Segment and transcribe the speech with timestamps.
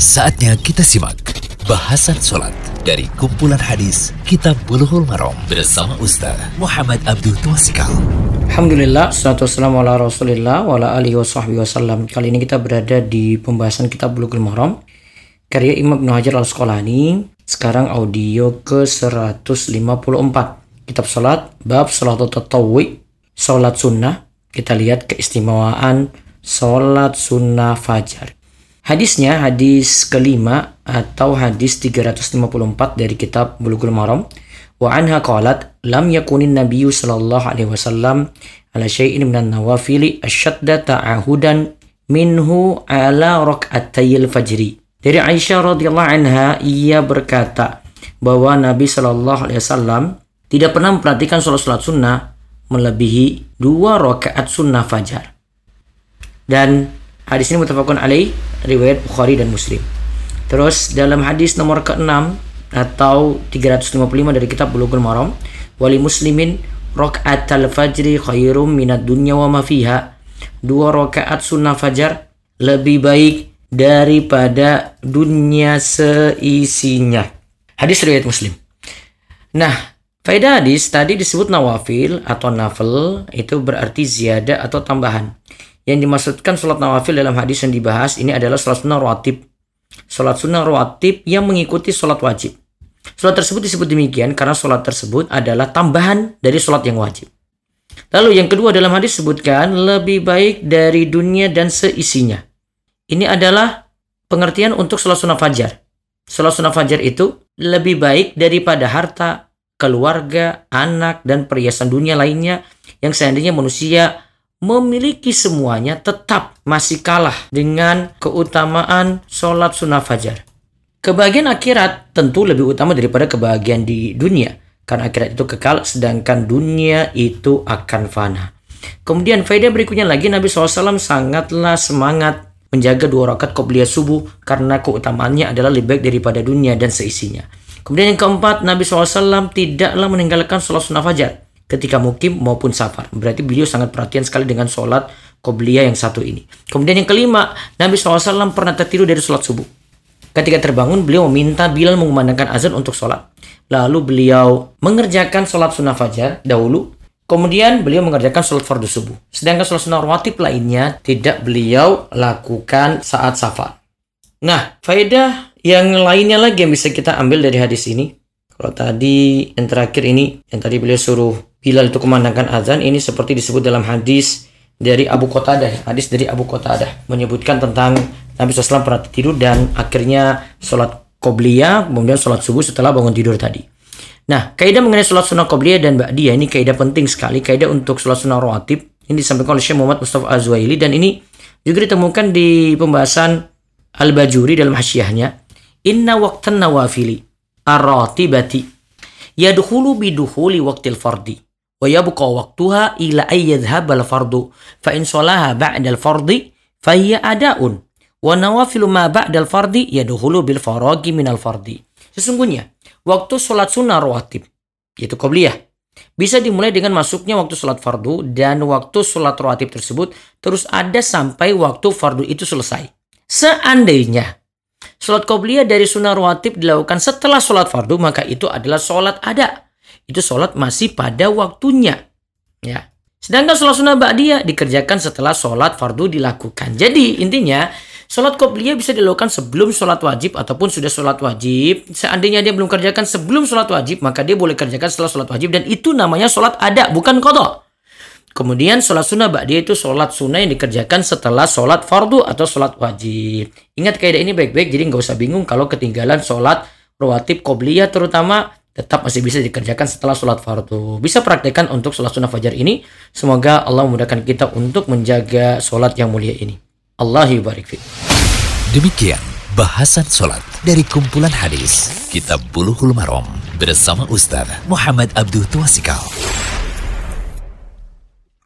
[0.00, 1.20] Saatnya kita simak
[1.68, 2.56] bahasan sholat
[2.88, 7.92] dari kumpulan hadis Kitab Bulughul Maram bersama Ustaz Muhammad Abdul Twasikal.
[8.48, 12.08] Alhamdulillah, salatu wassalamu ala rasulillah wa ala alihi wa wasallam.
[12.08, 14.80] Kali ini kita berada di pembahasan kitab Bulughul Maram
[15.52, 17.28] karya Imam Ibn Hajar al-Asqalani.
[17.44, 20.36] Sekarang audio ke-154.
[20.88, 23.04] Kitab salat, bab salat tatawwi,
[23.36, 24.24] salat sunnah.
[24.48, 26.08] Kita lihat keistimewaan
[26.40, 28.39] salat sunnah fajar.
[28.90, 34.26] Hadisnya hadis kelima atau hadis 354 dari kitab Bulughul Maram.
[34.82, 38.34] Wa anha qalat lam yakunin nabiyyu sallallahu alaihi wasallam
[38.74, 41.70] ala syai'in minan nawafili asyadda ta'ahudan
[42.10, 44.82] minhu ala rak'atayil fajri.
[44.98, 47.86] Dari Aisyah radhiyallahu anha ia berkata
[48.18, 50.18] bahwa Nabi sallallahu alaihi wasallam
[50.50, 52.34] tidak pernah memperhatikan sholat-sholat sunnah
[52.66, 55.30] melebihi dua rakaat sunnah fajar.
[56.50, 58.32] Dan hadis ini mutafakun alaih
[58.64, 59.82] riwayat Bukhari dan Muslim.
[60.50, 62.34] Terus dalam hadis nomor ke-6
[62.70, 65.34] atau 355 dari kitab Bulughul Maram,
[65.78, 66.58] wali muslimin
[66.98, 70.18] al fajri khairum minad dunya wa ma fiha.
[70.60, 73.36] Dua rakaat sunnah fajar lebih baik
[73.70, 77.24] daripada dunia seisinya.
[77.78, 78.52] Hadis riwayat Muslim.
[79.56, 79.72] Nah,
[80.26, 85.32] faedah hadis tadi disebut nawafil atau nafil itu berarti ziyadah atau tambahan.
[85.90, 89.42] Yang dimaksudkan sholat nawafil dalam hadis yang dibahas ini adalah sholat sunnah rawatib.
[90.06, 92.54] Sholat sunnah rawatib yang mengikuti sholat wajib.
[93.18, 97.26] Sholat tersebut disebut demikian karena sholat tersebut adalah tambahan dari sholat yang wajib.
[98.14, 102.38] Lalu yang kedua dalam hadis sebutkan lebih baik dari dunia dan seisinya.
[103.10, 103.90] Ini adalah
[104.30, 105.82] pengertian untuk sholat sunnah fajar.
[106.22, 112.62] Sholat sunnah fajar itu lebih baik daripada harta, keluarga, anak, dan perhiasan dunia lainnya
[113.02, 114.29] yang seandainya manusia
[114.60, 120.44] memiliki semuanya tetap masih kalah dengan keutamaan sholat sunnah fajar.
[121.00, 124.52] Kebahagiaan akhirat tentu lebih utama daripada kebahagiaan di dunia.
[124.84, 128.52] Karena akhirat itu kekal, sedangkan dunia itu akan fana.
[129.00, 135.56] Kemudian faedah berikutnya lagi Nabi SAW sangatlah semangat menjaga dua rakaat qobliyah subuh karena keutamaannya
[135.56, 137.48] adalah lebih baik daripada dunia dan seisinya.
[137.80, 143.06] Kemudian yang keempat, Nabi SAW tidaklah meninggalkan sholat sunnah fajar ketika mukim maupun safar.
[143.14, 145.06] Berarti beliau sangat perhatian sekali dengan sholat
[145.38, 146.42] qobliyah yang satu ini.
[146.66, 149.64] Kemudian yang kelima, Nabi SAW pernah tertidur dari sholat subuh.
[150.34, 153.30] Ketika terbangun, beliau meminta Bilal mengumandangkan azan untuk sholat.
[153.70, 156.94] Lalu beliau mengerjakan sholat sunnah fajar dahulu.
[157.30, 159.16] Kemudian beliau mengerjakan sholat fardu subuh.
[159.30, 163.78] Sedangkan sholat sunnah rawatib lainnya tidak beliau lakukan saat safar.
[164.42, 168.18] Nah, faedah yang lainnya lagi yang bisa kita ambil dari hadis ini.
[168.50, 173.36] Kalau tadi yang terakhir ini, yang tadi beliau suruh Bilal itu kumandangkan azan ini seperti
[173.36, 174.48] disebut dalam hadis
[174.80, 178.00] dari Abu Qatadah, hadis dari Abu Qatadah menyebutkan tentang
[178.40, 183.60] Nabi SAW pernah tidur dan akhirnya sholat qobliyah, kemudian sholat subuh setelah bangun tidur tadi.
[184.32, 188.24] Nah, kaidah mengenai sholat sunnah qobliyah dan ba'diyah ini kaidah penting sekali, kaidah untuk sholat
[188.24, 188.80] sunnah rawatib.
[189.04, 191.20] Ini disampaikan oleh Syekh Muhammad Mustafa Azwaili dan ini
[191.60, 193.36] juga ditemukan di pembahasan
[194.00, 195.44] Al-Bajuri dalam hasyiahnya.
[195.84, 197.20] Inna waqtan nawafili
[197.68, 198.64] ar-ratibati
[199.36, 201.49] yadkhulu bidukhuli waqtil fardi
[204.92, 207.80] in salaha ba'da al fardi fa hiya ada'un.
[208.20, 211.80] Wa nawafilu ma ba'da al fardi yadkhulu bil faragi min al fardi
[212.10, 212.68] sesungguhnya
[213.06, 214.44] waktu salat sunnah rawatib
[214.98, 215.16] yaitu
[216.14, 220.12] bisa dimulai dengan masuknya waktu sholat fardu dan waktu sholat rawatib tersebut
[220.44, 222.92] terus ada sampai waktu fardu itu selesai.
[223.24, 224.36] Seandainya
[225.00, 229.69] sholat qobliyah dari sunnah rawatib dilakukan setelah sholat fardu maka itu adalah sholat ada
[230.10, 232.10] itu sholat masih pada waktunya.
[232.66, 232.90] Ya.
[233.22, 236.74] Sedangkan sholat sunnah ba'diyah dikerjakan setelah sholat fardu dilakukan.
[236.74, 237.70] Jadi intinya
[238.10, 241.86] sholat qobliyah bisa dilakukan sebelum sholat wajib ataupun sudah sholat wajib.
[241.94, 245.54] Seandainya dia belum kerjakan sebelum sholat wajib, maka dia boleh kerjakan setelah sholat wajib.
[245.54, 247.62] Dan itu namanya sholat ada, bukan kodok.
[248.34, 253.52] Kemudian sholat sunnah ba'diyah itu sholat sunnah yang dikerjakan setelah sholat fardu atau sholat wajib.
[253.78, 256.66] Ingat kaidah ini baik-baik, jadi nggak usah bingung kalau ketinggalan sholat
[256.96, 261.02] rawatib qobliyah terutama tetap masih bisa dikerjakan setelah sholat fardu.
[261.02, 262.86] Bisa praktekkan untuk sholat sunnah fajar ini.
[263.10, 266.56] Semoga Allah memudahkan kita untuk menjaga sholat yang mulia ini.
[267.00, 267.66] Allah yubarik
[268.70, 269.18] Demikian
[269.58, 273.26] bahasan sholat dari kumpulan hadis Kitab Buluhul Marom
[273.58, 276.29] bersama Ustaz Muhammad Abdul Tuasikal.